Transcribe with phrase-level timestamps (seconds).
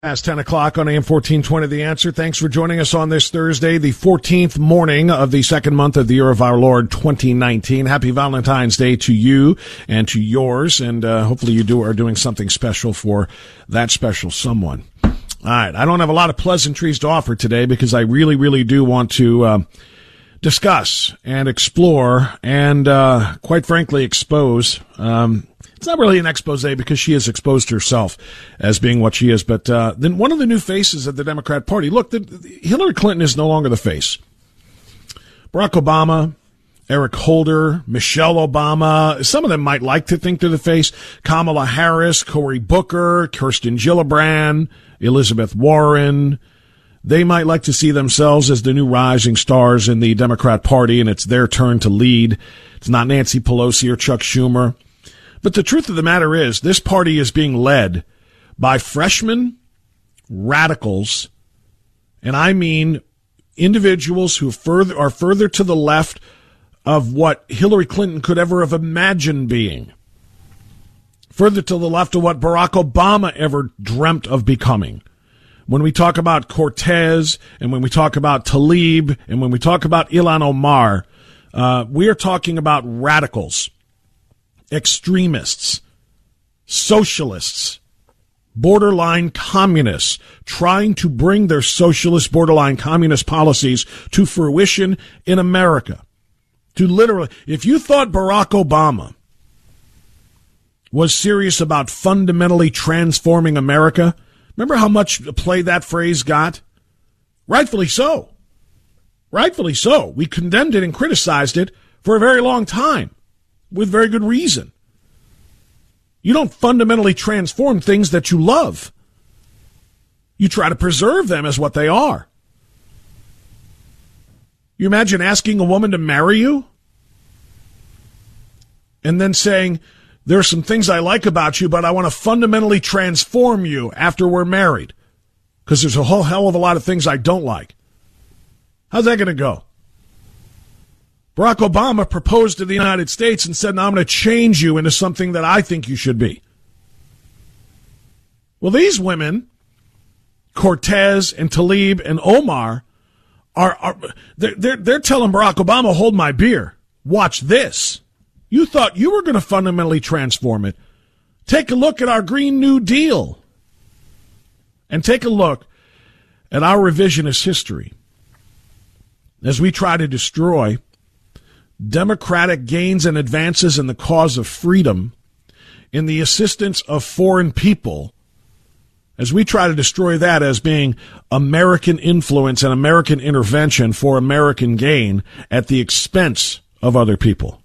[0.00, 2.12] Past 10 o'clock on AM 1420, The Answer.
[2.12, 6.06] Thanks for joining us on this Thursday, the 14th morning of the second month of
[6.06, 7.86] the year of our Lord 2019.
[7.86, 9.56] Happy Valentine's Day to you
[9.88, 10.80] and to yours.
[10.80, 13.28] And uh, hopefully you do are doing something special for
[13.68, 14.84] that special someone.
[15.02, 15.10] All
[15.42, 15.74] right.
[15.74, 18.84] I don't have a lot of pleasantries to offer today because I really, really do
[18.84, 19.58] want to uh,
[20.40, 25.46] discuss and explore and, uh, quite frankly, expose um,
[25.78, 28.18] it's not really an expose because she has exposed herself
[28.58, 29.44] as being what she is.
[29.44, 31.88] But uh, then one of the new faces of the Democrat Party.
[31.88, 34.18] Look, the, the, Hillary Clinton is no longer the face.
[35.52, 36.34] Barack Obama,
[36.90, 39.24] Eric Holder, Michelle Obama.
[39.24, 40.90] Some of them might like to think they're the face.
[41.22, 46.40] Kamala Harris, Cory Booker, Kirsten Gillibrand, Elizabeth Warren.
[47.04, 51.00] They might like to see themselves as the new rising stars in the Democrat Party,
[51.00, 52.38] and it's their turn to lead.
[52.76, 54.74] It's not Nancy Pelosi or Chuck Schumer.
[55.42, 58.04] But the truth of the matter is, this party is being led
[58.58, 59.56] by freshmen
[60.28, 61.28] radicals,
[62.22, 63.00] and I mean
[63.56, 66.20] individuals who further are further to the left
[66.84, 69.92] of what Hillary Clinton could ever have imagined being.
[71.30, 75.02] Further to the left of what Barack Obama ever dreamt of becoming.
[75.68, 79.84] When we talk about Cortez and when we talk about Tlaib and when we talk
[79.84, 81.04] about Ilhan Omar,
[81.52, 83.68] uh, we are talking about radicals
[84.72, 85.82] extremists,
[86.64, 87.80] socialists,
[88.56, 94.96] borderline communists trying to bring their socialist borderline communist policies to fruition
[95.26, 96.02] in America.
[96.76, 99.14] To literally, if you thought Barack Obama
[100.90, 104.16] was serious about fundamentally transforming America,
[104.58, 106.60] remember how much play that phrase got?
[107.46, 108.30] Rightfully so.
[109.30, 110.08] Rightfully so.
[110.08, 111.70] We condemned it and criticized it
[112.02, 113.14] for a very long time
[113.70, 114.72] with very good reason.
[116.22, 118.92] You don't fundamentally transform things that you love.
[120.36, 122.28] You try to preserve them as what they are.
[124.76, 126.64] You imagine asking a woman to marry you
[129.02, 129.80] and then saying,
[130.28, 133.90] There are some things I like about you, but I want to fundamentally transform you
[133.92, 134.92] after we're married
[135.64, 137.74] because there's a whole hell of a lot of things I don't like.
[138.90, 139.64] How's that going to go?
[141.34, 144.76] Barack Obama proposed to the United States and said, now I'm going to change you
[144.76, 146.42] into something that I think you should be.
[148.60, 149.48] Well, these women,
[150.52, 152.84] Cortez and Tlaib and Omar,
[153.56, 153.96] are, are
[154.36, 156.74] they're, they're, they're telling Barack Obama, hold my beer.
[157.02, 158.02] Watch this.
[158.48, 160.76] You thought you were going to fundamentally transform it.
[161.46, 163.38] Take a look at our Green New Deal.
[164.90, 165.66] And take a look
[166.50, 167.92] at our revisionist history
[169.44, 170.78] as we try to destroy
[171.86, 175.12] democratic gains and advances in the cause of freedom,
[175.92, 178.12] in the assistance of foreign people,
[179.16, 180.96] as we try to destroy that as being
[181.30, 187.62] American influence and American intervention for American gain at the expense of other people.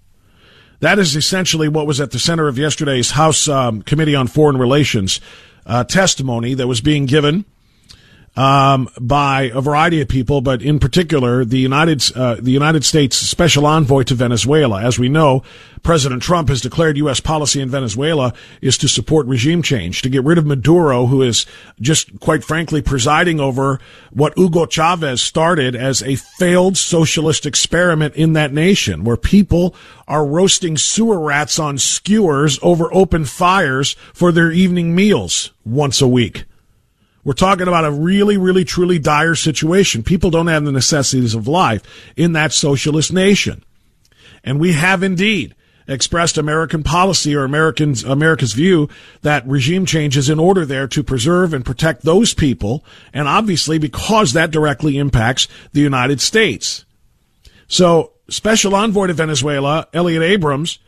[0.80, 4.58] That is essentially what was at the center of yesterday's House um, Committee on Foreign
[4.58, 5.20] Relations
[5.66, 7.44] uh, testimony that was being given
[8.36, 13.16] um, by a variety of people, but in particular the United uh, the United States
[13.16, 14.82] Special Envoy to Venezuela.
[14.82, 15.42] As we know,
[15.82, 17.20] President Trump has declared U.S.
[17.20, 21.46] policy in Venezuela is to support regime change, to get rid of Maduro, who is
[21.80, 23.78] just quite frankly presiding over
[24.10, 29.76] what Hugo Chavez started as a failed socialist experiment in that nation, where people
[30.08, 36.08] are roasting sewer rats on skewers over open fires for their evening meals once a
[36.08, 36.44] week.
[37.24, 40.02] We're talking about a really, really, truly dire situation.
[40.02, 41.82] People don't have the necessities of life
[42.16, 43.64] in that socialist nation.
[44.44, 45.54] And we have indeed
[45.86, 48.88] expressed American policy or Americans, America's view
[49.22, 52.84] that regime change is in order there to preserve and protect those people.
[53.12, 56.84] And obviously because that directly impacts the United States.
[57.68, 60.78] So special envoy to Venezuela, Elliott Abrams,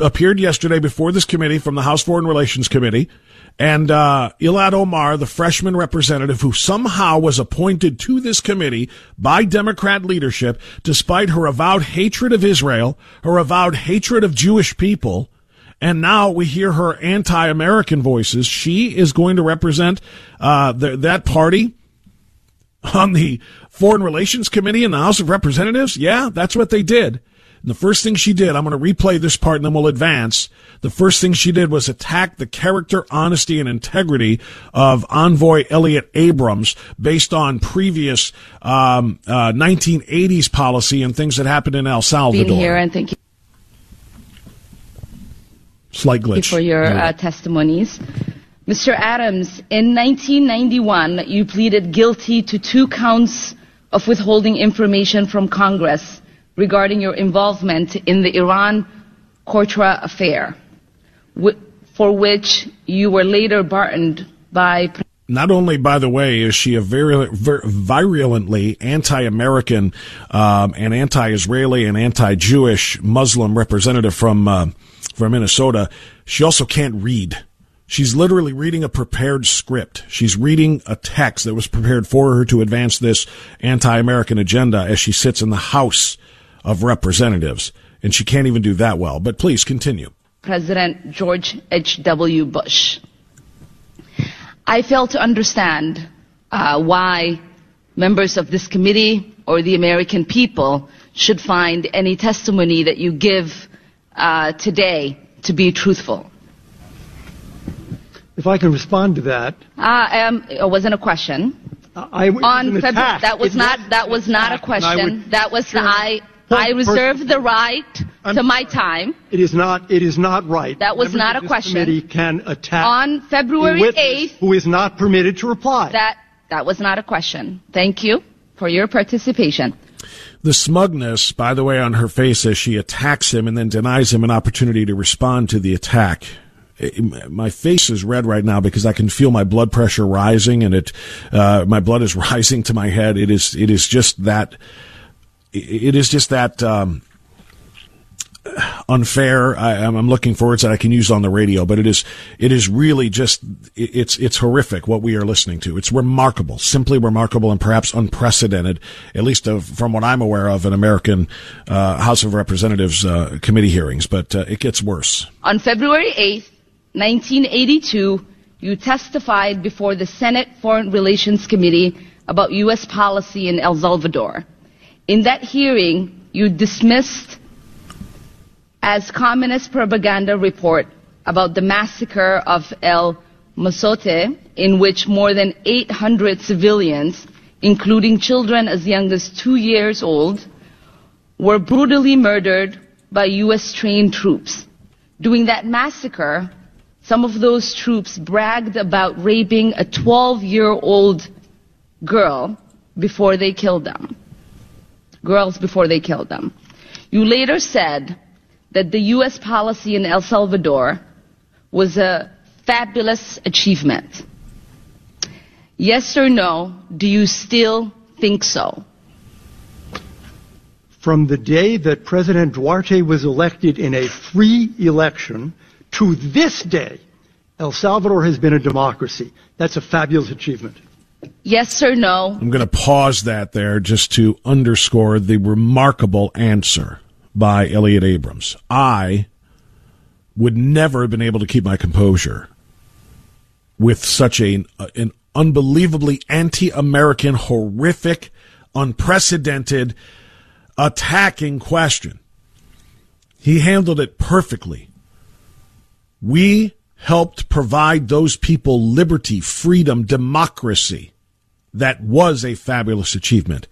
[0.00, 3.08] appeared yesterday before this committee from the House Foreign Relations Committee
[3.58, 9.44] and uh, Ilhan Omar, the freshman representative who somehow was appointed to this committee by
[9.44, 15.30] Democrat leadership, despite her avowed hatred of Israel, her avowed hatred of Jewish people,
[15.80, 18.46] and now we hear her anti-American voices.
[18.46, 20.00] She is going to represent
[20.40, 21.74] uh, the, that party
[22.94, 25.96] on the Foreign Relations Committee in the House of Representatives.
[25.96, 27.20] Yeah, that's what they did.
[27.66, 29.88] And the first thing she did, I'm going to replay this part and then we'll
[29.88, 30.48] advance.
[30.82, 34.38] The first thing she did was attack the character, honesty, and integrity
[34.72, 38.32] of Envoy Elliott Abrams based on previous
[38.62, 42.44] um, uh, 1980s policy and things that happened in El Salvador.
[42.44, 43.16] Being here and thank you.
[45.90, 46.48] Slight glitch.
[46.48, 47.98] for your uh, testimonies.
[48.68, 48.94] Mr.
[48.96, 53.56] Adams, in 1991, you pleaded guilty to two counts
[53.90, 56.22] of withholding information from Congress
[56.56, 58.86] regarding your involvement in the Iran
[59.46, 60.56] Contra affair,
[61.94, 64.92] for which you were later pardoned by.
[65.28, 69.92] Not only, by the way, is she a virulently anti-American
[70.30, 74.66] um, and anti-Israeli and anti-Jewish Muslim representative from uh,
[75.14, 75.88] from Minnesota,
[76.24, 77.42] she also can't read.
[77.86, 80.04] She's literally reading a prepared script.
[80.08, 83.26] She's reading a text that was prepared for her to advance this
[83.60, 86.18] anti-American agenda as she sits in the House
[86.66, 87.72] of Representatives.
[88.02, 89.20] And she can't even do that well.
[89.20, 90.10] But please continue.
[90.42, 92.44] President George H.W.
[92.44, 93.00] Bush.
[94.66, 96.06] I fail to understand
[96.50, 97.40] uh, why
[97.96, 103.68] members of this committee or the American people should find any testimony that you give
[104.14, 106.30] uh, today to be truthful.
[108.36, 109.54] If I can respond to that.
[109.78, 111.58] Uh, um, it wasn't a question.
[111.96, 115.24] I, on February, that was not that was not a question.
[115.30, 117.84] That was the, I I reserve the right
[118.24, 119.14] I'm to my time.
[119.30, 119.90] It is not.
[119.90, 120.78] It is not right.
[120.78, 121.72] That was Members not a question.
[121.72, 125.90] Committee can attack on February eighth, who is not permitted to reply.
[125.92, 126.18] That
[126.50, 127.62] that was not a question.
[127.72, 128.22] Thank you
[128.56, 129.76] for your participation.
[130.42, 134.12] The smugness, by the way, on her face as she attacks him and then denies
[134.12, 136.24] him an opportunity to respond to the attack
[137.28, 140.74] my face is red right now because I can feel my blood pressure rising and
[140.74, 140.92] it,
[141.32, 143.16] uh, my blood is rising to my head.
[143.16, 144.56] It is, it is just that,
[145.58, 147.02] it is just that, um,
[148.88, 149.56] unfair.
[149.58, 152.04] I, am looking for words that I can use on the radio, but it is
[152.38, 153.40] it is really just
[153.74, 155.76] it's it's horrific what we are listening to.
[155.76, 158.80] It's remarkable, simply remarkable, and perhaps unprecedented,
[159.14, 161.28] at least of, from what I'm aware of in American
[161.68, 164.06] uh, House of Representatives uh, committee hearings.
[164.06, 165.26] But uh, it gets worse.
[165.42, 166.50] On February 8th,
[166.92, 168.24] 1982,
[168.60, 171.96] you testified before the Senate Foreign Relations Committee
[172.28, 172.84] about U.S.
[172.84, 174.44] policy in El Salvador.
[175.08, 177.38] In that hearing, you dismissed
[178.82, 180.88] as communist propaganda report
[181.26, 183.16] about the massacre of El
[183.56, 187.24] Mozote, in which more than 800 civilians,
[187.62, 190.44] including children as young as two years old,
[191.38, 192.80] were brutally murdered
[193.12, 193.72] by U.S.
[193.72, 194.66] trained troops.
[195.20, 196.50] During that massacre,
[197.02, 201.28] some of those troops bragged about raping a 12 year old
[202.04, 202.58] girl
[202.98, 204.16] before they killed them.
[205.26, 206.54] Girls before they killed them.
[207.10, 208.18] You later said
[208.72, 209.38] that the U.S.
[209.38, 211.00] policy in El Salvador
[211.70, 212.30] was a
[212.66, 214.22] fabulous achievement.
[215.76, 218.84] Yes or no, do you still think so?
[221.00, 225.54] From the day that President Duarte was elected in a free election,
[225.92, 227.00] to this day,
[227.58, 229.32] El Salvador has been a democracy.
[229.56, 230.76] That's a fabulous achievement.
[231.42, 232.36] Yes or no?
[232.40, 237.00] I'm going to pause that there just to underscore the remarkable answer
[237.34, 238.56] by Elliott Abrams.
[238.70, 239.26] I
[240.36, 242.48] would never have been able to keep my composure
[243.78, 248.30] with such a, uh, an unbelievably anti-American, horrific,
[248.74, 249.94] unprecedented,
[250.78, 252.18] attacking question.
[253.38, 254.88] He handled it perfectly.
[256.20, 261.12] We helped provide those people liberty, freedom, democracy.
[261.76, 263.68] That was a fabulous achievement.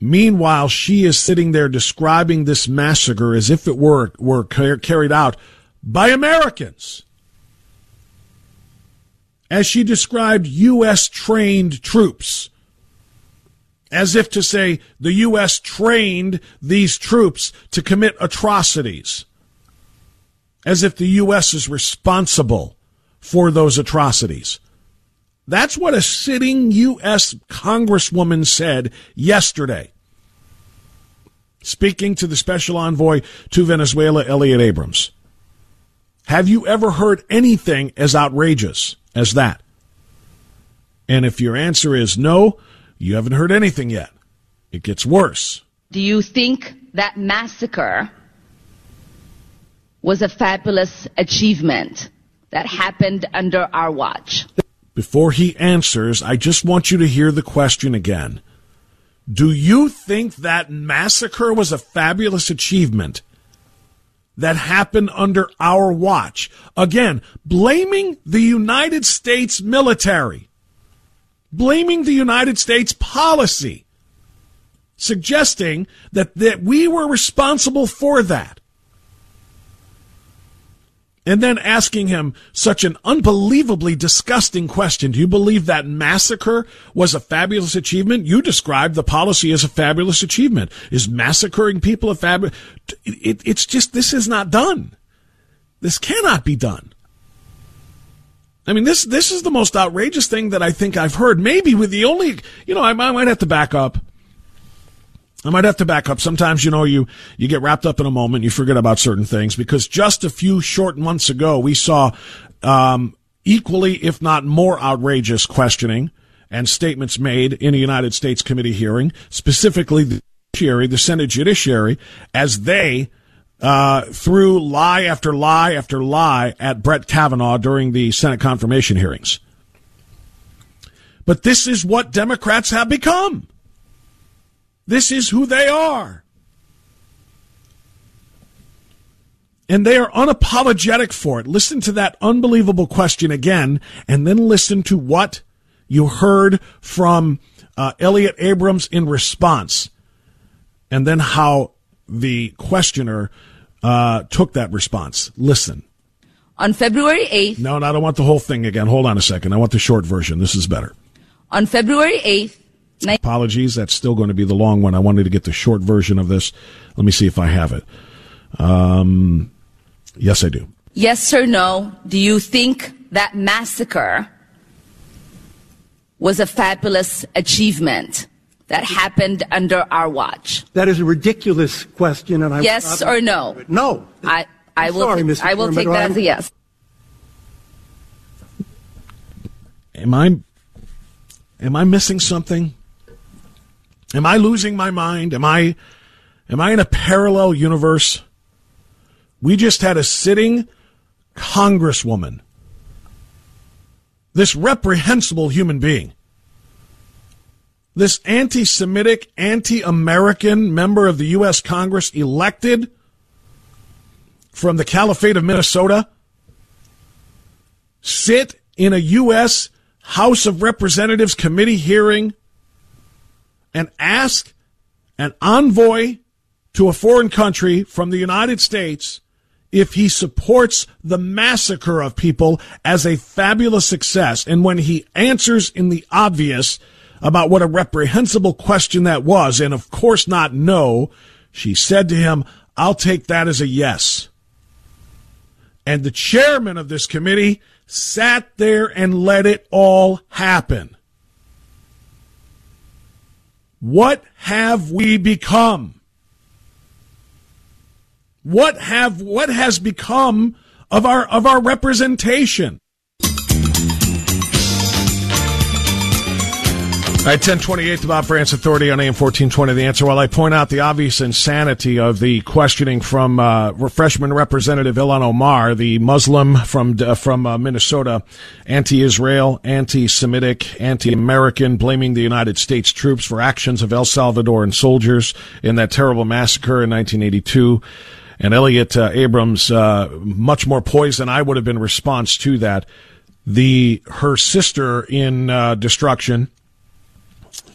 [0.00, 5.36] Meanwhile, she is sitting there describing this massacre as if it were, were carried out
[5.82, 7.02] by Americans.
[9.50, 11.08] As she described U.S.
[11.08, 12.50] trained troops.
[13.90, 15.58] As if to say the U.S.
[15.58, 19.24] trained these troops to commit atrocities
[20.68, 21.54] as if the U.S.
[21.54, 22.76] is responsible
[23.20, 24.60] for those atrocities.
[25.48, 27.34] That's what a sitting U.S.
[27.48, 29.90] Congresswoman said yesterday,
[31.62, 35.10] speaking to the special envoy to Venezuela, Elliott Abrams.
[36.26, 39.62] Have you ever heard anything as outrageous as that?
[41.08, 42.58] And if your answer is no,
[42.98, 44.10] you haven't heard anything yet.
[44.70, 45.62] It gets worse.
[45.90, 48.10] Do you think that massacre
[50.02, 52.10] was a fabulous achievement
[52.50, 54.46] that happened under our watch.
[54.98, 58.42] Before he answers, I just want you to hear the question again.
[59.32, 63.22] Do you think that massacre was a fabulous achievement
[64.36, 66.50] that happened under our watch?
[66.76, 70.48] Again, blaming the United States military,
[71.52, 73.86] blaming the United States policy,
[74.96, 78.57] suggesting that, that we were responsible for that
[81.28, 85.10] and then asking him such an unbelievably disgusting question.
[85.10, 88.24] Do you believe that massacre was a fabulous achievement?
[88.24, 90.72] You described the policy as a fabulous achievement.
[90.90, 92.56] Is massacring people a fabulous?
[93.04, 94.96] It, it's just, this is not done.
[95.82, 96.94] This cannot be done.
[98.66, 101.38] I mean, this, this is the most outrageous thing that I think I've heard.
[101.38, 103.98] Maybe with the only, you know, I, I might have to back up.
[105.44, 106.20] I might have to back up.
[106.20, 109.24] Sometimes, you know, you, you get wrapped up in a moment, you forget about certain
[109.24, 112.10] things because just a few short months ago, we saw,
[112.62, 116.10] um, equally, if not more outrageous questioning
[116.50, 120.20] and statements made in a United States committee hearing, specifically the
[120.52, 121.98] judiciary, the Senate judiciary,
[122.34, 123.08] as they,
[123.60, 129.38] uh, threw lie after lie after lie at Brett Kavanaugh during the Senate confirmation hearings.
[131.26, 133.46] But this is what Democrats have become.
[134.88, 136.24] This is who they are.
[139.68, 141.46] And they are unapologetic for it.
[141.46, 145.42] Listen to that unbelievable question again, and then listen to what
[145.88, 147.38] you heard from
[147.76, 149.90] uh, Elliott Abrams in response,
[150.90, 151.72] and then how
[152.08, 153.30] the questioner
[153.82, 155.30] uh, took that response.
[155.36, 155.82] Listen.
[156.56, 157.58] On February 8th.
[157.58, 158.86] No, no, I don't want the whole thing again.
[158.86, 159.52] Hold on a second.
[159.52, 160.38] I want the short version.
[160.38, 160.94] This is better.
[161.50, 162.56] On February 8th,
[163.06, 163.74] Apologies.
[163.74, 164.94] That's still going to be the long one.
[164.94, 166.52] I wanted to get the short version of this.
[166.96, 167.84] Let me see if I have it.
[168.58, 169.50] Um,
[170.16, 170.68] yes, I do.
[170.94, 171.92] Yes or no?
[172.06, 174.28] Do you think that massacre
[176.18, 178.26] was a fabulous achievement
[178.66, 180.64] that happened under our watch?
[180.72, 183.62] That is a ridiculous question, and I yes or no?
[183.68, 184.06] No.
[184.24, 186.50] I I will sorry, I will take that as a yes.
[189.94, 190.38] Am I
[191.60, 192.74] am I missing something?
[194.14, 195.34] Am I losing my mind?
[195.34, 195.76] Am I,
[196.48, 198.22] am I in a parallel universe?
[199.42, 200.68] We just had a sitting
[201.34, 202.40] congresswoman,
[204.32, 206.14] this reprehensible human being,
[207.94, 211.60] this anti Semitic, anti American member of the U.S.
[211.60, 212.90] Congress elected
[214.52, 216.08] from the Caliphate of Minnesota,
[218.00, 219.68] sit in a U.S.
[220.00, 222.34] House of Representatives committee hearing
[223.74, 224.52] and ask
[225.18, 226.18] an envoy
[226.74, 229.20] to a foreign country from the United States
[229.70, 234.46] if he supports the massacre of people as a fabulous success.
[234.46, 236.78] And when he answers in the obvious
[237.20, 241.10] about what a reprehensible question that was, and of course not no,
[241.50, 242.44] she said to him,
[242.76, 244.28] I'll take that as a yes.
[245.84, 250.96] And the chairman of this committee sat there and let it all happen.
[253.80, 256.00] What have we become?
[258.42, 260.56] What have what has become
[260.90, 262.80] of our of our representation?
[267.28, 269.74] Right, 1028, the Bob Frantz Authority on AM 1420.
[269.74, 274.32] The answer, while I point out the obvious insanity of the questioning from uh, freshman
[274.32, 278.22] Representative Ilhan Omar, the Muslim from uh, from uh, Minnesota,
[278.64, 285.76] anti-Israel, anti-Semitic, anti-American, blaming the United States troops for actions of El Salvadoran soldiers in
[285.76, 287.82] that terrible massacre in 1982
[288.38, 292.56] and Elliott uh, Abrams, uh, much more poised than I would have been response to
[292.56, 292.86] that.
[293.46, 296.48] The her sister in uh, destruction,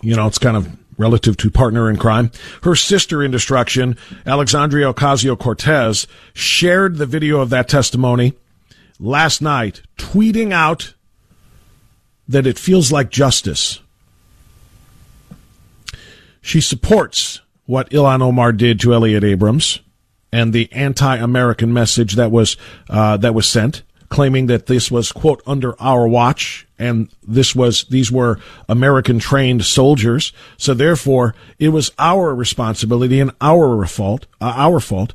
[0.04, 2.32] you know, it's kind of relative to partner in crime.
[2.62, 8.34] Her sister in destruction, Alexandria Ocasio Cortez, shared the video of that testimony
[9.00, 10.94] last night, tweeting out
[12.28, 13.80] that it feels like justice.
[16.42, 19.80] She supports what Ilhan Omar did to Elliott Abrams
[20.32, 22.58] and the anti-American message that was
[22.90, 27.86] uh, that was sent claiming that this was quote under our watch and this was
[27.86, 30.34] these were American trained soldiers.
[30.58, 34.26] So therefore, it was our responsibility and our fault.
[34.42, 35.14] Uh, our fault.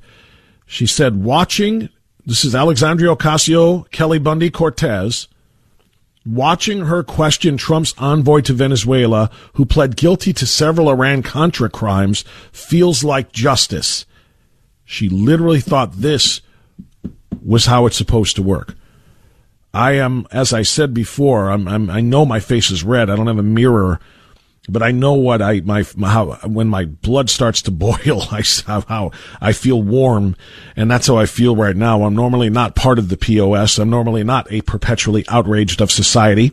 [0.66, 1.88] She said, watching.
[2.25, 5.28] This is Alexandria Ocasio Kelly Bundy Cortez.
[6.26, 12.25] Watching her question Trump's envoy to Venezuela, who pled guilty to several Iran Contra crimes,
[12.52, 14.04] feels like justice.
[14.85, 16.42] She literally thought this
[17.45, 18.75] was how it's supposed to work.
[19.73, 23.11] I am, as I said before, I'm, I'm, i know my face is red.
[23.11, 24.00] I don't have a mirror,
[24.68, 29.12] but I know what I my, how when my blood starts to boil, I how
[29.40, 30.37] I feel warm,
[30.76, 32.04] and that's how I feel right now.
[32.04, 33.78] I'm normally not part of the POS.
[33.78, 36.52] I'm normally not a perpetually outraged of society.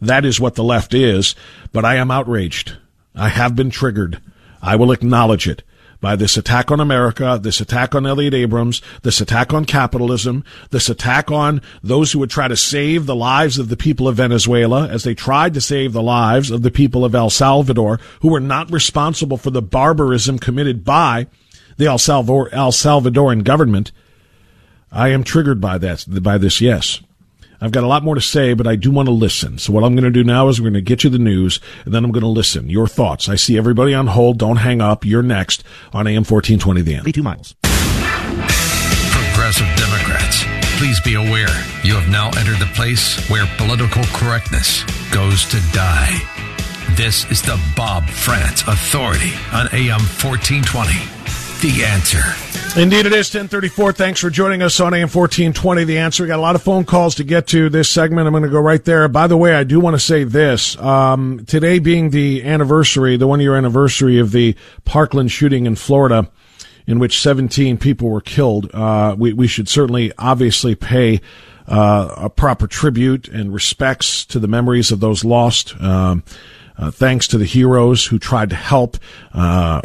[0.00, 1.34] That is what the left is,
[1.72, 2.76] but I am outraged.
[3.14, 4.20] I have been triggered.
[4.60, 5.62] I will acknowledge it
[6.02, 10.90] by this attack on America, this attack on Elliott Abrams, this attack on capitalism, this
[10.90, 14.88] attack on those who would try to save the lives of the people of Venezuela
[14.88, 18.40] as they tried to save the lives of the people of El Salvador who were
[18.40, 21.28] not responsible for the barbarism committed by
[21.76, 23.92] the El, Salvador, El Salvadoran government.
[24.90, 27.00] I am triggered by that, by this, yes.
[27.62, 29.56] I've got a lot more to say, but I do want to listen.
[29.56, 31.60] So what I'm going to do now is we're going to get you the news,
[31.84, 32.68] and then I'm going to listen.
[32.68, 33.28] Your thoughts.
[33.28, 34.38] I see everybody on hold.
[34.38, 35.04] Don't hang up.
[35.04, 37.14] You're next on AM 1420 The End.
[37.14, 37.54] Two miles.
[39.12, 40.42] Progressive Democrats,
[40.76, 41.54] please be aware
[41.84, 46.20] you have now entered the place where political correctness goes to die.
[46.96, 51.21] This is the Bob Frantz Authority on AM 1420.
[51.62, 52.80] The answer.
[52.80, 53.92] Indeed, it is 1034.
[53.92, 55.84] Thanks for joining us on AM 1420.
[55.84, 56.24] The answer.
[56.24, 58.26] We got a lot of phone calls to get to this segment.
[58.26, 59.06] I'm going to go right there.
[59.06, 60.76] By the way, I do want to say this.
[60.78, 66.28] Um, today being the anniversary, the one year anniversary of the Parkland shooting in Florida,
[66.88, 71.20] in which 17 people were killed, uh, we, we should certainly obviously pay
[71.68, 75.80] uh, a proper tribute and respects to the memories of those lost.
[75.80, 76.24] Um,
[76.78, 78.96] uh, thanks to the heroes who tried to help.
[79.32, 79.80] Uh,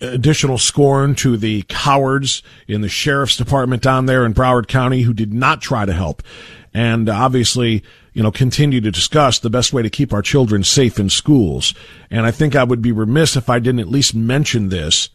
[0.00, 5.12] additional scorn to the cowards in the sheriff's department down there in Broward County who
[5.12, 6.22] did not try to help.
[6.74, 10.98] And obviously, you know, continue to discuss the best way to keep our children safe
[10.98, 11.74] in schools.
[12.10, 15.08] And I think I would be remiss if I didn't at least mention this,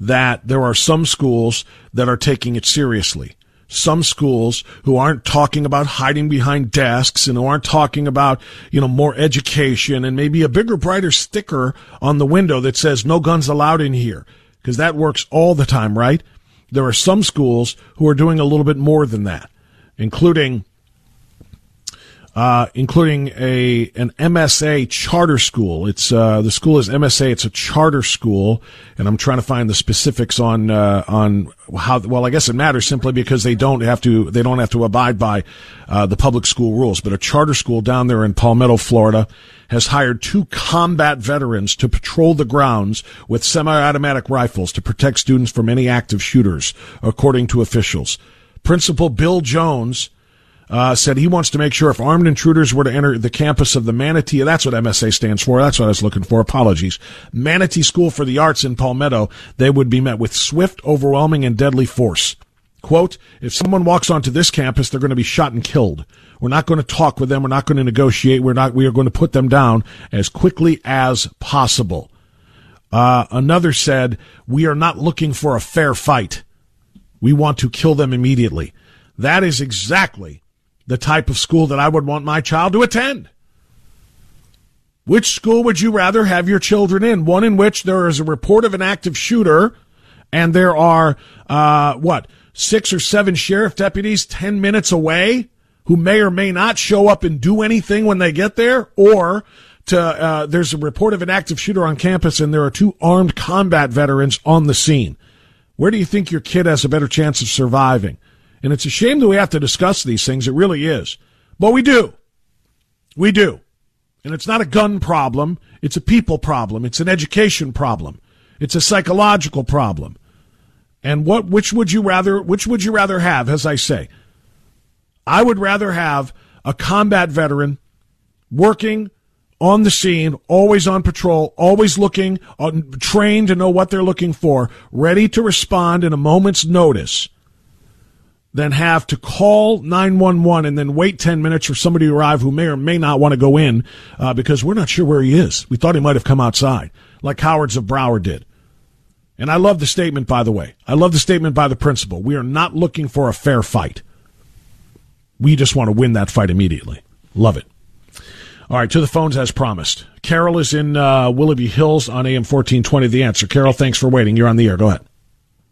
[0.00, 3.36] that there are some schools that are taking it seriously
[3.68, 8.40] some schools who aren't talking about hiding behind desks and who aren't talking about,
[8.70, 13.04] you know, more education and maybe a bigger, brighter sticker on the window that says
[13.04, 14.26] no guns allowed in here.
[14.62, 16.22] Cause that works all the time, right?
[16.70, 19.50] There are some schools who are doing a little bit more than that,
[19.98, 20.64] including
[22.34, 25.86] uh, including a an MSA charter school.
[25.86, 27.30] It's uh, the school is MSA.
[27.30, 28.60] It's a charter school,
[28.98, 32.00] and I'm trying to find the specifics on uh, on how.
[32.00, 34.84] Well, I guess it matters simply because they don't have to they don't have to
[34.84, 35.44] abide by
[35.86, 37.00] uh, the public school rules.
[37.00, 39.28] But a charter school down there in Palmetto, Florida,
[39.68, 45.52] has hired two combat veterans to patrol the grounds with semi-automatic rifles to protect students
[45.52, 48.18] from any active shooters, according to officials.
[48.64, 50.10] Principal Bill Jones
[50.74, 53.76] uh, said he wants to make sure if armed intruders were to enter the campus
[53.76, 55.62] of the Manatee, that's what MSA stands for.
[55.62, 56.40] That's what I was looking for.
[56.40, 56.98] Apologies.
[57.32, 61.56] Manatee School for the Arts in Palmetto, they would be met with swift, overwhelming, and
[61.56, 62.34] deadly force.
[62.82, 66.04] Quote, if someone walks onto this campus, they're going to be shot and killed.
[66.40, 67.44] We're not going to talk with them.
[67.44, 68.42] We're not going to negotiate.
[68.42, 72.10] We're not, we are going to put them down as quickly as possible.
[72.90, 76.42] Uh, another said, we are not looking for a fair fight.
[77.20, 78.74] We want to kill them immediately.
[79.16, 80.42] That is exactly
[80.86, 83.28] the type of school that I would want my child to attend.
[85.06, 87.24] Which school would you rather have your children in?
[87.24, 89.76] One in which there is a report of an active shooter
[90.32, 91.16] and there are,
[91.48, 95.50] uh, what, six or seven sheriff deputies 10 minutes away
[95.84, 99.44] who may or may not show up and do anything when they get there or
[99.86, 102.96] to, uh, there's a report of an active shooter on campus and there are two
[103.00, 105.18] armed combat veterans on the scene.
[105.76, 108.16] Where do you think your kid has a better chance of surviving?
[108.64, 110.48] And it's a shame that we have to discuss these things.
[110.48, 111.18] It really is.
[111.60, 112.14] But we do.
[113.14, 113.60] We do.
[114.24, 115.58] And it's not a gun problem.
[115.82, 116.86] It's a people problem.
[116.86, 118.22] It's an education problem.
[118.58, 120.16] It's a psychological problem.
[121.02, 124.08] And what, which would you rather, which would you rather have, as I say?
[125.26, 126.32] I would rather have
[126.64, 127.76] a combat veteran
[128.50, 129.10] working
[129.60, 134.32] on the scene, always on patrol, always looking, uh, trained to know what they're looking
[134.32, 137.28] for, ready to respond in a moment's notice
[138.54, 142.52] than have to call 911 and then wait 10 minutes for somebody to arrive who
[142.52, 143.84] may or may not want to go in
[144.18, 145.68] uh, because we're not sure where he is.
[145.68, 148.46] We thought he might have come outside, like Cowards of Broward did.
[149.36, 150.76] And I love the statement, by the way.
[150.86, 152.22] I love the statement by the principal.
[152.22, 154.02] We are not looking for a fair fight.
[155.40, 157.02] We just want to win that fight immediately.
[157.34, 157.66] Love it.
[158.70, 160.06] All right, to the phones as promised.
[160.22, 163.08] Carol is in uh, Willoughby Hills on AM 1420.
[163.08, 163.48] The answer.
[163.48, 164.36] Carol, thanks for waiting.
[164.36, 164.76] You're on the air.
[164.76, 165.04] Go ahead.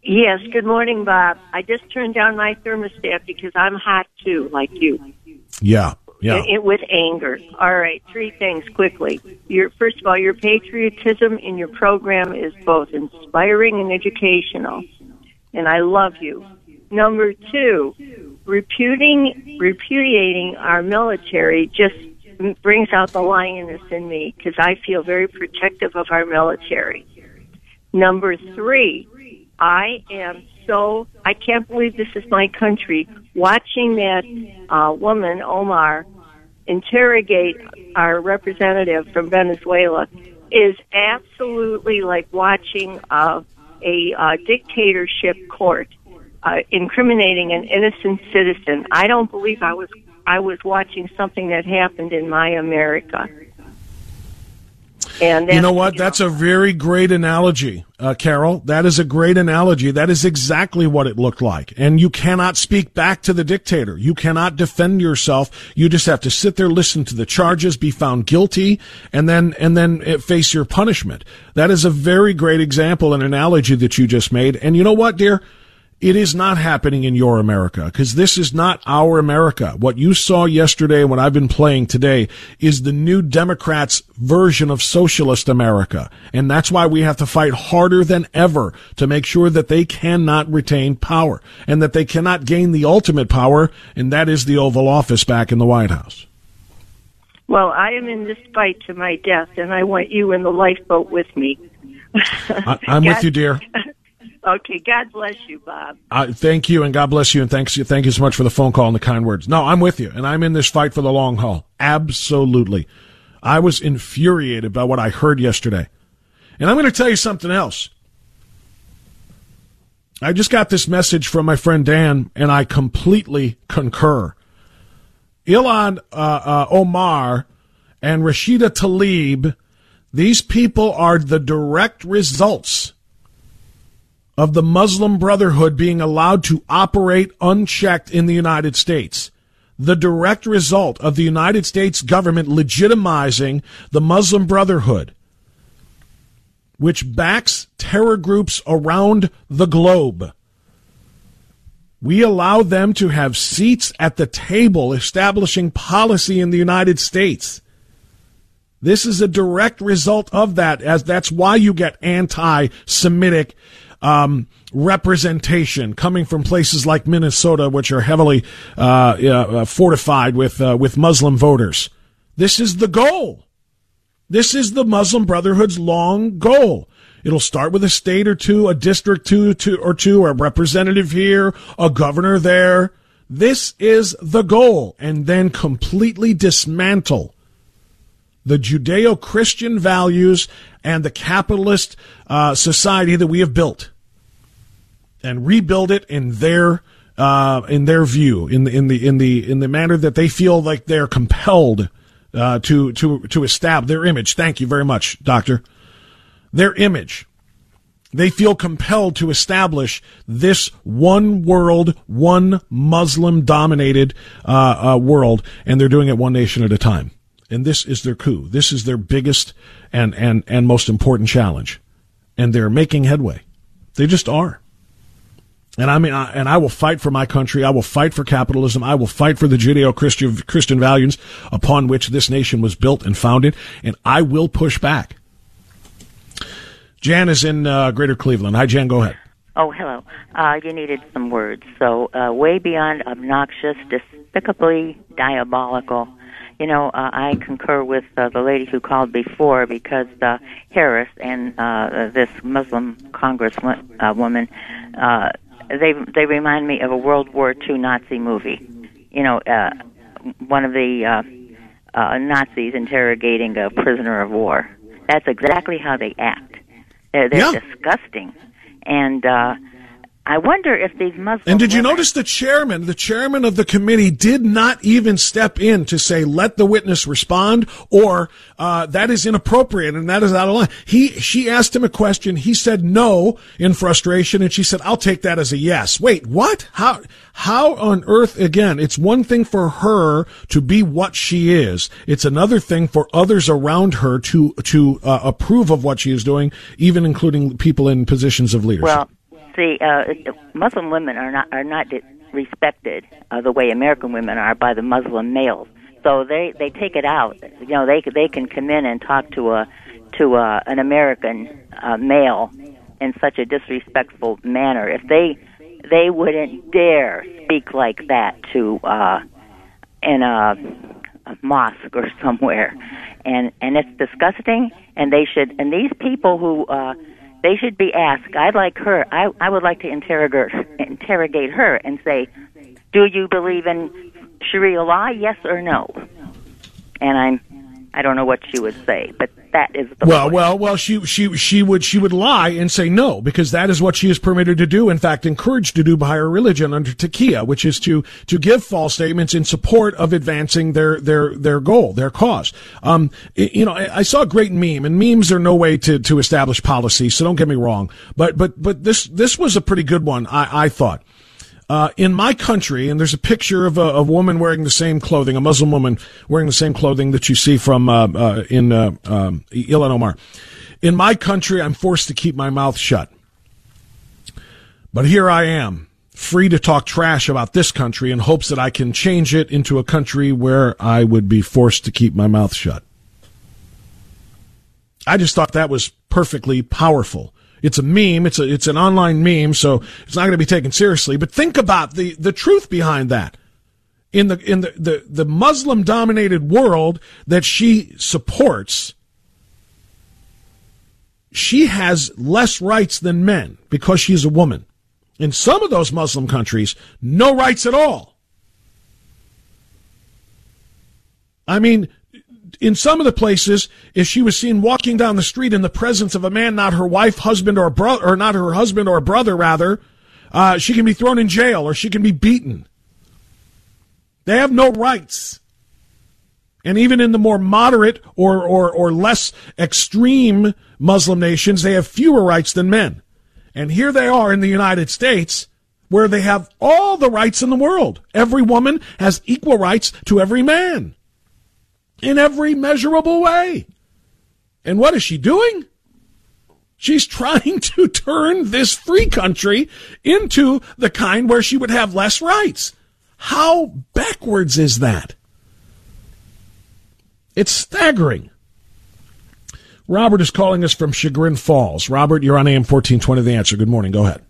[0.03, 1.37] Yes, good morning, Bob.
[1.53, 5.13] I just turned down my thermostat because I'm hot too, like you.
[5.61, 6.43] Yeah, yeah.
[6.43, 7.39] It, it, with anger.
[7.57, 9.21] All right, three things quickly.
[9.47, 14.83] Your first of all, your patriotism in your program is both inspiring and educational,
[15.53, 16.45] and I love you.
[16.91, 17.95] Number two,
[18.45, 21.95] reputing, repudiating our military just
[22.61, 27.07] brings out the lioness in me because I feel very protective of our military.
[27.93, 29.07] Number three,
[29.63, 33.07] I am so, I can't believe this is my country.
[33.33, 34.25] Watching that
[34.67, 36.05] uh, woman, Omar,
[36.67, 37.55] interrogate
[37.95, 40.07] our representative from Venezuela
[40.51, 43.41] is absolutely like watching uh,
[43.81, 45.87] a uh, dictatorship court
[46.43, 48.85] uh, incriminating an innocent citizen.
[48.91, 49.87] I don't believe I was
[50.27, 53.29] I was watching something that happened in my America.
[55.21, 55.97] And you know what?
[55.97, 58.59] That's a very great analogy, uh, Carol.
[58.65, 59.91] That is a great analogy.
[59.91, 61.73] That is exactly what it looked like.
[61.77, 63.97] And you cannot speak back to the dictator.
[63.97, 65.49] You cannot defend yourself.
[65.75, 68.79] You just have to sit there, listen to the charges, be found guilty,
[69.11, 71.23] and then and then uh, face your punishment.
[71.53, 74.55] That is a very great example and analogy that you just made.
[74.57, 75.41] And you know what, dear?
[76.03, 79.73] It is not happening in your America because this is not our America.
[79.77, 82.27] What you saw yesterday, what I've been playing today,
[82.59, 86.09] is the new Democrats' version of socialist America.
[86.33, 89.85] And that's why we have to fight harder than ever to make sure that they
[89.85, 94.57] cannot retain power and that they cannot gain the ultimate power, and that is the
[94.57, 96.25] Oval Office back in the White House.
[97.47, 100.51] Well, I am in this fight to my death, and I want you in the
[100.51, 101.57] lifeboat with me.
[102.13, 103.61] I, am with you, dear.
[104.45, 105.97] Okay, God bless you, Bob.
[106.11, 107.85] Uh, thank you, and God bless you, and thanks you.
[107.85, 109.47] Thank you so much for the phone call and the kind words.
[109.47, 111.65] No, I'm with you, and I'm in this fight for the long haul.
[111.79, 112.87] Absolutely,
[113.41, 115.87] I was infuriated by what I heard yesterday,
[116.59, 117.89] and I'm going to tell you something else.
[120.21, 124.35] I just got this message from my friend Dan, and I completely concur.
[125.45, 127.47] Ilhan uh, uh, Omar
[128.01, 129.55] and Rashida Tlaib,
[130.13, 132.93] these people are the direct results
[134.37, 139.31] of the Muslim Brotherhood being allowed to operate unchecked in the United States.
[139.77, 145.13] The direct result of the United States government legitimizing the Muslim Brotherhood,
[146.77, 150.31] which backs terror groups around the globe.
[152.01, 157.61] We allow them to have seats at the table establishing policy in the United States.
[158.81, 163.55] This is a direct result of that, as that's why you get anti Semitic
[164.03, 168.43] um, representation coming from places like Minnesota, which are heavily
[168.77, 171.89] uh, uh, fortified with uh, with Muslim voters.
[172.35, 173.47] This is the goal.
[174.29, 176.89] This is the Muslim Brotherhood's long goal.
[177.23, 181.11] It'll start with a state or two, a district two, two or two, a representative
[181.11, 182.91] here, a governor there.
[183.29, 187.33] This is the goal, and then completely dismantle
[188.45, 190.49] the Judeo Christian values
[190.83, 191.95] and the capitalist
[192.27, 193.91] uh, society that we have built
[195.23, 196.83] and rebuild it in their
[197.17, 200.27] uh, in their view, in the in the in the in the manner that they
[200.27, 201.89] feel like they're compelled
[202.33, 204.35] uh, to to to establish their image.
[204.35, 205.63] Thank you very much, Doctor.
[206.51, 207.25] Their image.
[208.15, 214.13] They feel compelled to establish this one world, one Muslim dominated
[214.45, 217.09] uh, uh, world, and they're doing it one nation at a time.
[217.49, 218.47] And this is their coup.
[218.47, 219.53] This is their biggest
[219.91, 221.81] and, and, and most important challenge.
[222.37, 223.41] And they're making headway.
[223.95, 224.61] They just are.
[225.77, 227.63] And I mean, I, and I will fight for my country.
[227.63, 228.83] I will fight for capitalism.
[228.83, 231.17] I will fight for the Judeo-Christian Christian values
[231.51, 233.55] upon which this nation was built and founded.
[233.81, 235.15] And I will push back.
[237.01, 238.55] Jan is in uh, Greater Cleveland.
[238.55, 238.87] Hi, Jan.
[238.87, 239.17] Go ahead.
[239.55, 240.03] Oh, hello.
[240.33, 241.63] Uh, you needed some words.
[241.77, 246.07] So, uh, way beyond obnoxious, despicably diabolical.
[246.59, 250.37] You know, uh, I concur with uh, the lady who called before because uh,
[250.69, 254.47] Harris and uh, this Muslim Congresswoman uh, woman,
[254.95, 255.31] uh,
[255.69, 258.67] they they remind me of a World War II Nazi movie.
[259.11, 259.71] You know, uh,
[260.47, 264.69] one of the uh, uh, Nazis interrogating a prisoner of war.
[265.07, 266.55] That's exactly how they act.
[267.11, 267.59] They're, they're yeah.
[267.59, 268.33] disgusting,
[268.83, 269.55] and uh,
[270.25, 271.43] I wonder if these Muslims.
[271.47, 275.17] And did you women, notice the chairman, the chairman of the committee, did not even
[275.17, 280.23] step in to say, "Let the witness respond," or uh, "That is inappropriate and that
[280.23, 282.37] is out of line." He, she asked him a question.
[282.37, 286.25] He said no in frustration, and she said, "I'll take that as a yes." Wait,
[286.25, 286.69] what?
[286.73, 287.01] How?
[287.33, 288.39] How on earth?
[288.39, 291.89] Again, it's one thing for her to be what she is.
[292.07, 296.23] It's another thing for others around her to to uh, approve of what she is
[296.23, 298.83] doing, even including people in positions of leadership.
[298.85, 299.09] Well,
[299.55, 301.87] see, uh, Muslim women are not are not
[302.33, 305.67] respected uh, the way American women are by the Muslim males.
[306.03, 307.37] So they they take it out.
[307.61, 309.67] You know, they they can come in and talk to a
[310.17, 311.49] to a, an American
[311.81, 312.51] uh, male
[312.99, 314.89] in such a disrespectful manner.
[314.89, 315.37] If they
[315.89, 319.19] they wouldn't dare speak like that to uh,
[320.01, 320.55] in a,
[321.25, 322.75] a mosque or somewhere,
[323.25, 324.71] and and it's disgusting.
[324.95, 326.93] And they should and these people who uh,
[327.43, 328.35] they should be asked.
[328.35, 329.05] I'd like her.
[329.13, 332.27] I I would like to interrogate interrogate her and say,
[332.91, 335.09] do you believe in Sharia law?
[335.09, 335.87] Yes or no?
[336.99, 340.33] And I'm I don't know what she would say, but that is the well, point.
[340.33, 340.75] well, well.
[340.75, 344.09] She she she would she would lie and say no because that is what she
[344.09, 344.89] is permitted to do.
[344.89, 348.63] In fact, encouraged to do by her religion under Taqiyya, which is to to give
[348.63, 352.51] false statements in support of advancing their their their goal, their cause.
[352.81, 355.99] Um, you know, I, I saw a great meme, and memes are no way to
[355.99, 357.09] to establish policy.
[357.09, 360.27] So don't get me wrong, but but but this this was a pretty good one.
[360.27, 361.03] I I thought.
[361.73, 364.99] Uh, in my country, and there's a picture of a, a, woman wearing the same
[364.99, 365.97] clothing, a Muslim woman
[366.29, 370.15] wearing the same clothing that you see from uh, uh, in uh, um, Ilhan Omar.
[370.83, 373.11] In my country, I'm forced to keep my mouth shut.
[374.93, 378.69] But here I am, free to talk trash about this country in hopes that I
[378.69, 382.53] can change it into a country where I would be forced to keep my mouth
[382.53, 382.83] shut.
[385.07, 388.27] I just thought that was perfectly powerful it's a meme.
[388.27, 391.17] It's a, it's an online meme, so it's not going to be taken seriously.
[391.17, 393.37] But think about the, the truth behind that.
[394.11, 398.93] In the, in the, the, the Muslim dominated world that she supports,
[401.31, 404.65] she has less rights than men because she's a woman.
[405.17, 408.13] In some of those Muslim countries, no rights at all.
[411.47, 411.87] I mean,
[412.59, 415.69] in some of the places, if she was seen walking down the street in the
[415.69, 419.01] presence of a man, not her wife, husband, or brother, or not her husband or
[419.01, 419.81] brother, rather,
[420.31, 422.67] uh, she can be thrown in jail or she can be beaten.
[424.25, 425.39] They have no rights.
[426.65, 431.87] And even in the more moderate or, or, or less extreme Muslim nations, they have
[431.87, 433.01] fewer rights than men.
[433.53, 435.47] And here they are in the United States
[435.89, 438.01] where they have all the rights in the world.
[438.13, 440.95] Every woman has equal rights to every man
[442.03, 443.65] in every measurable way.
[444.65, 445.65] And what is she doing?
[446.75, 449.69] She's trying to turn this free country
[450.03, 452.73] into the kind where she would have less rights.
[453.17, 455.15] How backwards is that?
[457.35, 458.29] It's staggering.
[459.87, 461.89] Robert is calling us from Chagrin Falls.
[461.89, 463.57] Robert, you're on AM 1420 The Answer.
[463.57, 463.91] Good morning.
[463.91, 464.21] Go ahead.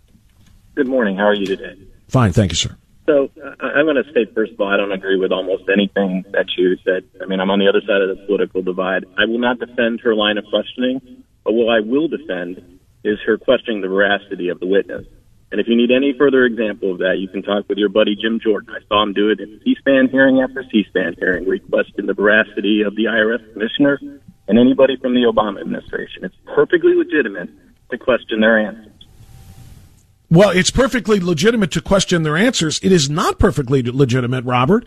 [0.74, 1.16] Good morning.
[1.16, 1.76] How are you today?
[2.08, 2.32] Fine.
[2.32, 2.76] Thank you, sir.
[3.06, 6.24] So uh, I'm going to say, first of all, I don't agree with almost anything
[6.32, 7.04] that you said.
[7.20, 9.04] I mean, I'm on the other side of the political divide.
[9.18, 11.00] I will not defend her line of questioning,
[11.44, 15.06] but what I will defend is her questioning the veracity of the witness.
[15.52, 18.16] And if you need any further example of that, you can talk with your buddy
[18.16, 18.74] Jim Jordan.
[18.74, 22.96] I saw him do it in C-SPAN hearing after C-SPAN hearing, requesting the veracity of
[22.96, 24.00] the IRS commissioner
[24.48, 26.24] and anybody from the Obama administration.
[26.24, 27.50] It's perfectly legitimate
[27.90, 28.93] to question their answers.
[30.34, 32.80] Well, it's perfectly legitimate to question their answers.
[32.82, 34.84] It is not perfectly legitimate, Robert,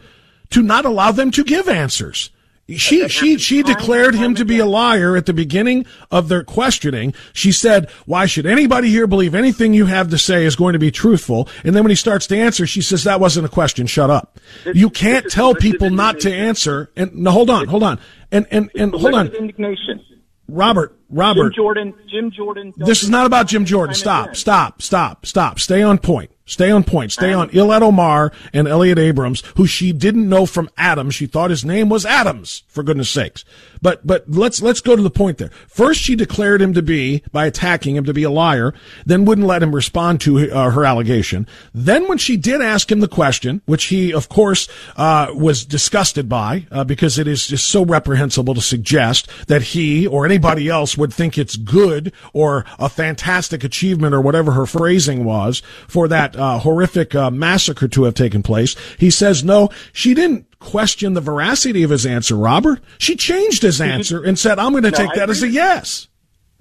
[0.50, 2.32] to not allow them to give answers.
[2.76, 7.14] She she she declared him to be a liar at the beginning of their questioning.
[7.32, 10.80] She said, "Why should anybody here believe anything you have to say is going to
[10.80, 13.88] be truthful?" And then when he starts to answer, she says, "That wasn't a question.
[13.88, 14.38] Shut up."
[14.74, 16.90] You can't tell people not to answer.
[16.98, 18.00] And no, hold on, hold on,
[18.34, 19.28] and and and hold on.
[19.28, 20.02] Indignation.
[20.48, 21.44] Robert, Robert.
[21.44, 21.94] Jim Jordan.
[22.10, 22.74] Jim Jordan.
[22.78, 23.96] This is not about Jim Jordan.
[23.96, 25.60] Stop, stop, stop, stop.
[25.60, 26.32] Stay on point.
[26.48, 27.12] Stay on point.
[27.12, 31.12] Stay on Ilhan Omar and Elliott Abrams, who she didn't know from Adam.
[31.12, 33.44] She thought his name was Adams, for goodness sakes.
[33.82, 35.52] But, but let's, let's go to the point there.
[35.68, 38.74] First, she declared him to be, by attacking him, to be a liar,
[39.06, 41.46] then wouldn't let him respond to uh, her allegation.
[41.76, 46.30] Then when she did ask him the question, which he, of course, uh, was disgusted
[46.30, 50.98] by, uh, because it is just so reprehensible to suggest that he or anybody else
[50.98, 56.37] would think it's good or a fantastic achievement or whatever her phrasing was for that
[56.38, 58.76] uh, horrific uh, massacre to have taken place.
[58.98, 62.80] He says, no, she didn't question the veracity of his answer, Robert.
[62.98, 65.50] She changed his answer and said, I'm going to No, take I that as a
[65.50, 66.08] yes.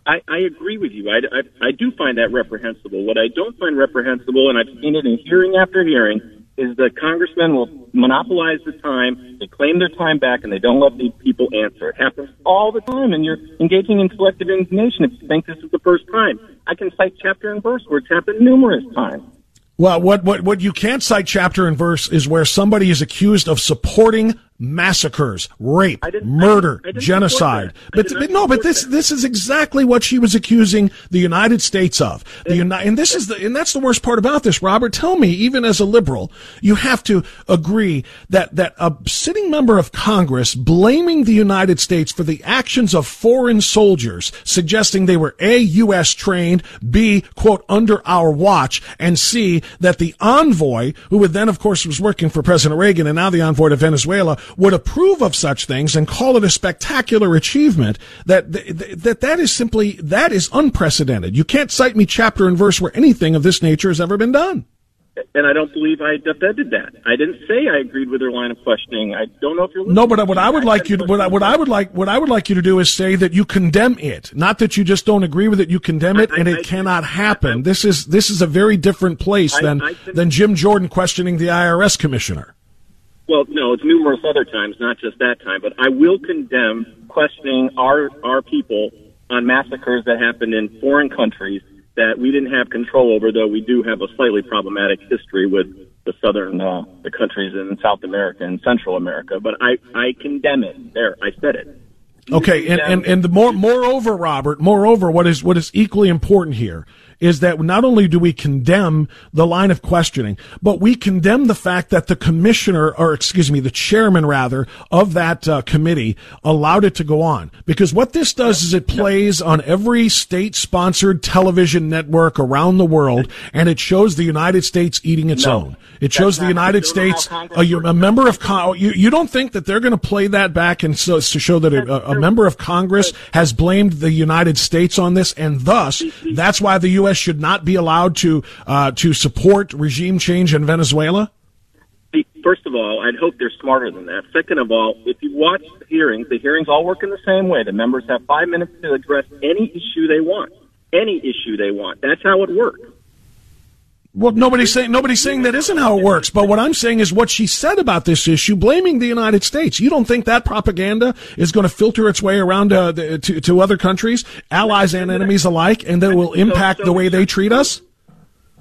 [0.06, 1.10] I, I agree with you.
[1.10, 3.04] I, I, I do find that reprehensible.
[3.04, 6.20] What I don't find reprehensible, and I've seen it in hearing after hearing,
[6.56, 10.80] is the congressmen will monopolize the time, they claim their time back, and they don't
[10.80, 11.90] let the people answer.
[11.90, 15.58] It happens all the time, and you're engaging in selective indignation if you think this
[15.58, 16.38] is the first time.
[16.66, 19.22] I can cite chapter and verse where it's happened numerous times.
[19.78, 23.46] Well, what, what, what you can't cite chapter and verse is where somebody is accused
[23.46, 27.72] of supporting massacres, rape, murder, genocide.
[27.92, 32.00] But, but no, but this this is exactly what she was accusing the United States
[32.00, 32.24] of.
[32.44, 34.92] The Uni- and this is the and that's the worst part about this, Robert.
[34.92, 39.78] Tell me, even as a liberal, you have to agree that that a sitting member
[39.78, 45.36] of Congress blaming the United States for the actions of foreign soldiers, suggesting they were
[45.40, 46.12] a U.S.
[46.12, 51.58] trained, b quote under our watch, and c that the envoy, who would then of
[51.58, 55.34] course was working for President Reagan and now the envoy to Venezuela, would approve of
[55.34, 57.98] such things and call it a spectacular achievement.
[58.26, 61.36] That that that is simply that is unprecedented.
[61.36, 64.32] You can't cite me chapter and verse where anything of this nature has ever been
[64.32, 64.66] done
[65.34, 66.92] and I don't believe I defended that.
[67.06, 69.14] I didn't say I agreed with her line of questioning.
[69.14, 69.94] I don't know if you're listening.
[69.94, 72.08] no, but what I would like you to, what I, what I would like what
[72.08, 74.84] I would like you to do is say that you condemn it, not that you
[74.84, 75.70] just don't agree with it.
[75.70, 77.62] You condemn it, I, and I, it I, cannot happen.
[77.62, 79.80] this is this is a very different place than
[80.12, 82.54] than Jim Jordan questioning the IRS commissioner.
[83.28, 85.60] Well, no, it's numerous other times, not just that time.
[85.60, 88.90] But I will condemn questioning our our people
[89.30, 91.62] on massacres that happened in foreign countries
[91.96, 95.66] that we didn't have control over, though we do have a slightly problematic history with
[96.04, 99.40] the southern uh, the countries in South America and Central America.
[99.40, 100.94] But I I condemn it.
[100.94, 101.82] There, I said it.
[102.30, 106.56] Okay, and, and, and the more, moreover, Robert, moreover, what is, what is equally important
[106.56, 106.84] here
[107.20, 111.54] is that not only do we condemn the line of questioning, but we condemn the
[111.54, 116.84] fact that the commissioner, or excuse me, the chairman rather, of that uh, committee allowed
[116.84, 117.50] it to go on.
[117.64, 122.84] Because what this does is it plays on every state sponsored television network around the
[122.84, 125.76] world, and it shows the United States eating its no, own.
[126.00, 129.64] It shows the United States, a, a, member of Congress, you, you don't think that
[129.64, 132.58] they're going to play that back and so, to show that a, a member of
[132.58, 136.02] Congress has blamed the United States on this, and thus,
[136.34, 137.05] that's why the U.S.
[137.06, 137.16] U.S.
[137.16, 141.30] should not be allowed to uh, to support regime change in Venezuela?
[142.42, 144.22] First of all, I'd hope they're smarter than that.
[144.32, 147.48] Second of all, if you watch the hearings, the hearings all work in the same
[147.48, 147.64] way.
[147.64, 150.52] The members have five minutes to address any issue they want.
[150.92, 152.00] Any issue they want.
[152.02, 152.80] That's how it works.
[154.16, 156.30] Well, nobody's saying nobody's saying that isn't how it works.
[156.30, 159.78] But what I'm saying is what she said about this issue, blaming the United States.
[159.78, 163.42] You don't think that propaganda is going to filter its way around uh, the, to
[163.42, 167.26] to other countries, allies and enemies alike, and that it will impact the way they
[167.26, 167.82] treat us?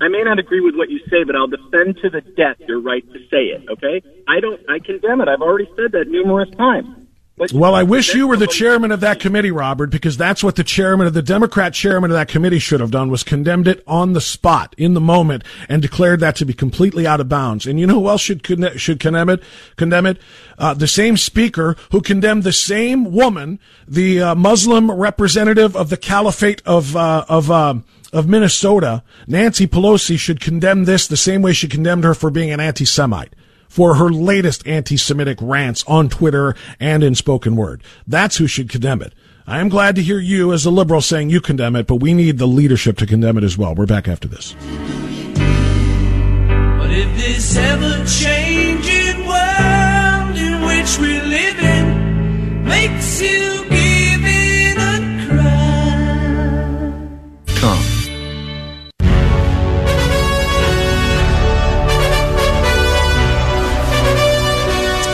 [0.02, 2.82] I may not agree with what you say, but I'll defend to the death your
[2.82, 3.64] right to say it.
[3.70, 4.02] Okay?
[4.28, 4.60] I don't.
[4.70, 5.30] I condemn it.
[5.30, 7.05] I've already said that numerous times.
[7.54, 10.64] Well, I wish you were the chairman of that committee, Robert, because that's what the
[10.64, 14.14] chairman of the Democrat chairman of that committee should have done was condemned it on
[14.14, 17.68] the spot, in the moment, and declared that to be completely out of bounds.
[17.68, 19.44] And you know who else should condemn, should condemn it?
[19.76, 20.18] Condemn it?
[20.58, 25.98] Uh, the same speaker who condemned the same woman, the uh, Muslim representative of the
[25.98, 27.76] Caliphate of uh, of uh,
[28.14, 32.52] of Minnesota, Nancy Pelosi, should condemn this the same way she condemned her for being
[32.52, 33.34] an anti-Semite
[33.76, 37.84] for her latest anti-Semitic rants on Twitter and in spoken word.
[38.08, 39.12] That's who should condemn it.
[39.46, 42.14] I am glad to hear you as a liberal saying you condemn it, but we
[42.14, 43.76] need the leadership to condemn it as well.
[43.76, 44.56] We're back after this.
[46.78, 53.55] But if this ever-changing world in which we live in makes you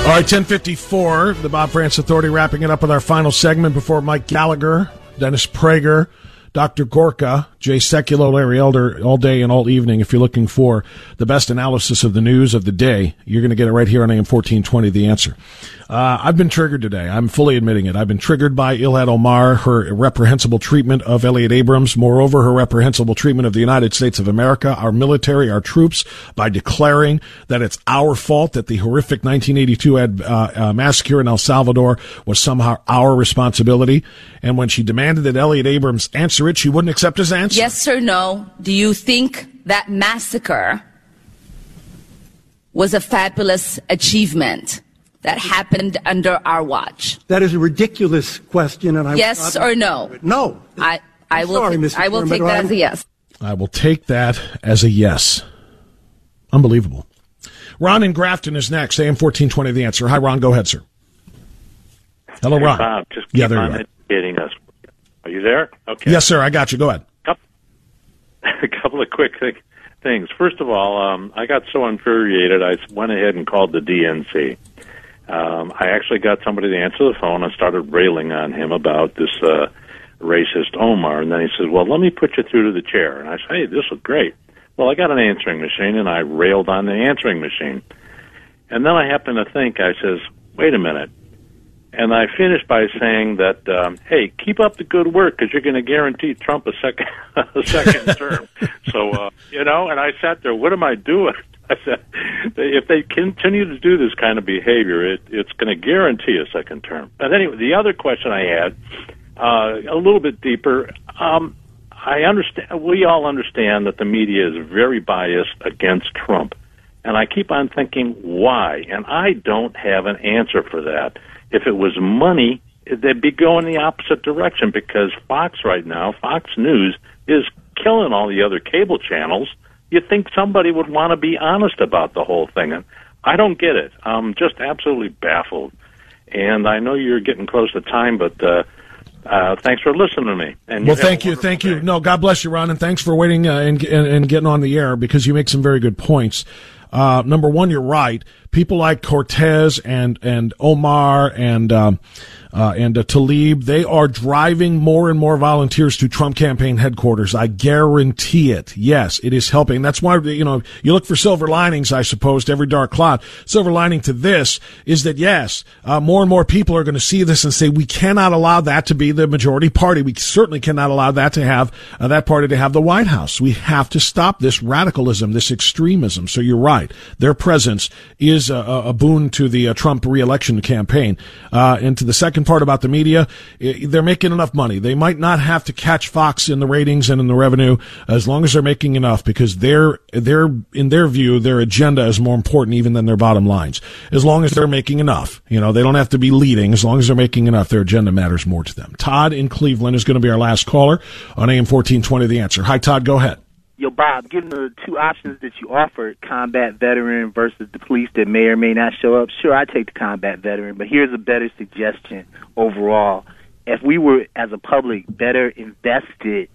[0.02, 4.02] All right, 1054, the Bob Frantz Authority wrapping it up with our final segment before
[4.02, 6.08] Mike Gallagher, Dennis Prager,
[6.54, 6.84] Dr.
[6.84, 10.02] Gorka, Jay Sekulow, Larry Elder, all day and all evening.
[10.02, 10.84] If you're looking for
[11.16, 13.88] the best analysis of the news of the day, you're going to get it right
[13.88, 15.38] here on AM 1420, The Answer.
[15.92, 17.10] Uh, I've been triggered today.
[17.10, 17.98] I'm fully admitting it.
[17.98, 21.98] I've been triggered by Ilhan Omar, her reprehensible treatment of Elliott Abrams.
[21.98, 26.48] Moreover, her reprehensible treatment of the United States of America, our military, our troops, by
[26.48, 31.38] declaring that it's our fault that the horrific 1982 ad, uh, uh, massacre in El
[31.38, 34.04] Salvador was somehow our responsibility.
[34.42, 37.58] And when she demanded that Elliott Abrams answer it, she wouldn't accept his answer.
[37.58, 38.46] Yes or no?
[38.62, 40.82] Do you think that massacre
[42.74, 44.82] was a fabulous achievement?
[45.22, 47.20] that happened under our watch?
[47.28, 50.18] That is a ridiculous question, and I yes or no?
[50.22, 50.62] No.
[50.78, 51.00] I
[51.30, 51.56] I will.
[51.90, 53.06] Sorry, I will take that as a yes.
[53.40, 55.44] I will take that as a yes.
[56.52, 57.08] Unbelievable.
[57.80, 59.00] Ron in Grafton is next.
[59.00, 59.72] AM fourteen twenty.
[59.72, 60.08] The answer.
[60.08, 60.40] Hi, Ron.
[60.40, 60.84] Go ahead, sir.
[62.42, 62.78] Hello, hey, Ron.
[62.78, 63.86] Bob, just yeah, there on you are.
[64.10, 64.52] educating us.
[65.24, 65.70] Are you there?
[65.88, 66.12] Okay.
[66.12, 66.42] Yes, sir.
[66.42, 66.78] I got you.
[66.78, 67.06] Go ahead.
[68.44, 69.34] A couple of quick
[70.02, 70.30] things.
[70.38, 74.58] First of all, um, I got so infuriated, I went ahead and called the DNC.
[75.32, 77.44] Um, I actually got somebody to answer the phone.
[77.44, 79.68] I started railing on him about this uh,
[80.20, 83.20] racist Omar, and then he says, "Well, let me put you through to the chair."
[83.20, 84.34] And I said, "Hey, this is great."
[84.76, 87.84] Well, I got an answering machine, and I railed on the answering machine.
[88.70, 90.20] And then I happened to think, I says,
[90.56, 91.12] wait a minute.
[91.94, 95.62] And I finished by saying that, um, hey, keep up the good work because you're
[95.62, 98.48] going to guarantee Trump a second a second term.
[98.90, 100.56] So uh, you know, and I sat there.
[100.56, 101.36] What am I doing?
[101.70, 102.04] I said,
[102.58, 106.50] if they continue to do this kind of behavior, it, it's going to guarantee a
[106.52, 107.12] second term.
[107.18, 108.76] But anyway, the other question I had,
[109.38, 110.90] uh, a little bit deeper.
[111.18, 111.56] Um,
[111.92, 112.82] I understand.
[112.84, 116.56] We all understand that the media is very biased against Trump,
[117.04, 121.18] and I keep on thinking why, and I don't have an answer for that.
[121.52, 126.50] If it was money, they'd be going the opposite direction because Fox right now, Fox
[126.58, 126.98] News,
[127.28, 127.44] is
[127.82, 129.50] killing all the other cable channels.
[129.90, 132.72] You'd think somebody would want to be honest about the whole thing.
[132.72, 132.86] And
[133.24, 133.92] I don't get it.
[134.04, 135.74] I'm just absolutely baffled.
[136.30, 138.64] And I know you're getting close to time, but uh,
[139.26, 140.56] uh, thanks for listening to me.
[140.68, 141.82] And well, thank you, thank you.
[141.82, 144.62] No, God bless you, Ron, and thanks for waiting uh, and, and and getting on
[144.62, 146.46] the air because you make some very good points.
[146.92, 148.24] Uh, number one, you're right.
[148.52, 152.00] People like Cortez and and Omar and um,
[152.54, 157.34] uh, and uh, Tlaib, they are driving more and more volunteers to Trump campaign headquarters.
[157.34, 158.76] I guarantee it.
[158.76, 159.82] Yes, it is helping.
[159.82, 163.22] That's why you know you look for silver linings, I suppose, to every dark cloud.
[163.46, 167.00] Silver lining to this is that yes, uh, more and more people are going to
[167.00, 170.02] see this and say we cannot allow that to be the majority party.
[170.02, 173.40] We certainly cannot allow that to have uh, that party to have the White House.
[173.40, 176.28] We have to stop this radicalism, this extremism.
[176.28, 176.92] So you're right.
[177.18, 177.90] Their presence
[178.20, 181.18] is a, a boon to the uh, Trump reelection campaign.
[181.52, 183.28] Uh, and to the second part about the media,
[183.60, 184.80] they're making enough money.
[184.80, 187.78] They might not have to catch Fox in the ratings and in the revenue
[188.08, 192.36] as long as they're making enough because their in their view their agenda is more
[192.36, 193.82] important even than their bottom lines.
[194.12, 196.74] As long as they're making enough, you know, they don't have to be leading.
[196.74, 198.96] As long as they're making enough, their agenda matters more to them.
[198.98, 201.00] Todd in Cleveland is going to be our last caller
[201.36, 202.28] on AM fourteen twenty.
[202.28, 202.64] The answer.
[202.64, 203.06] Hi, Todd.
[203.06, 203.40] Go ahead.
[203.82, 208.28] Yo, Bob, given the two options that you offered, combat veteran versus the police that
[208.28, 211.18] may or may not show up, sure, I take the combat veteran, but here's a
[211.18, 213.26] better suggestion overall.
[213.66, 216.50] If we were, as a public, better invested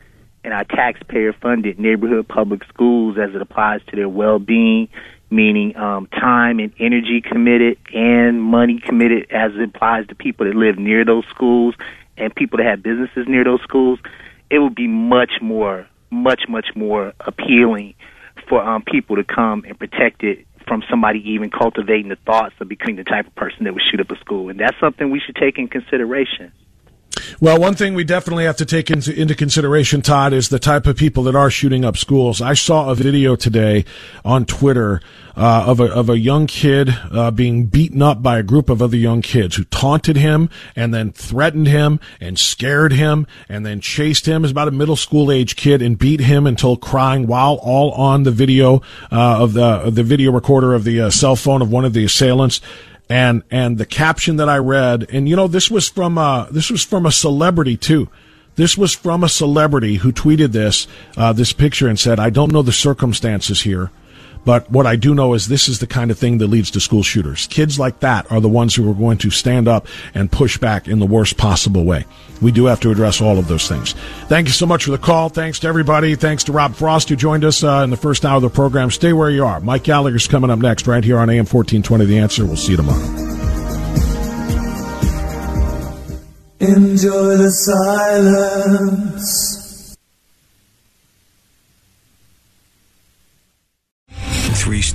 [0.45, 4.89] in our taxpayer funded neighborhood public schools as it applies to their well being,
[5.29, 10.55] meaning um, time and energy committed and money committed as it applies to people that
[10.55, 11.75] live near those schools
[12.17, 13.99] and people that have businesses near those schools,
[14.49, 17.95] it would be much more, much, much more appealing
[18.49, 22.69] for um, people to come and protect it from somebody even cultivating the thoughts of
[22.69, 24.49] becoming the type of person that would shoot up a school.
[24.49, 26.53] And that's something we should take in consideration.
[27.41, 30.87] Well, one thing we definitely have to take into, into consideration, Todd, is the type
[30.87, 32.41] of people that are shooting up schools.
[32.41, 33.85] I saw a video today
[34.25, 35.03] on Twitter
[35.37, 38.81] uh, of a of a young kid uh, being beaten up by a group of
[38.81, 43.81] other young kids who taunted him and then threatened him and scared him and then
[43.81, 44.45] chased him.
[44.45, 48.23] As about a middle school age kid and beat him until crying while all on
[48.23, 48.77] the video
[49.13, 51.93] uh, of the of the video recorder of the uh, cell phone of one of
[51.93, 52.63] the assailants
[53.09, 56.71] and and the caption that I read, and you know this was from uh, this
[56.71, 58.09] was from a celebrity too.
[58.57, 62.53] This was from a celebrity who tweeted this uh, this picture and said, "I don't
[62.53, 63.91] know the circumstances here."
[64.47, 66.81] But what I do know is this is the kind of thing that leads to
[66.81, 67.49] school shooters.
[67.49, 70.87] Kids like that are the ones who are going to stand up and push back
[70.87, 72.07] in the worst possible way.
[72.41, 73.95] We do have to address all of those things.
[74.29, 75.31] Thank you so much for the call.
[75.31, 76.15] Thanks to everybody.
[76.15, 78.93] Thanks to Rob Frost who joined us uh, in the first hour of the program.
[78.93, 79.59] Stay where you are.
[79.59, 82.47] Mike Gallagher's coming up next right here on AM 1420 The Answer.
[82.47, 83.27] We'll see you tomorrow.
[86.59, 89.57] Enjoy the silence.
[94.67, 94.83] Three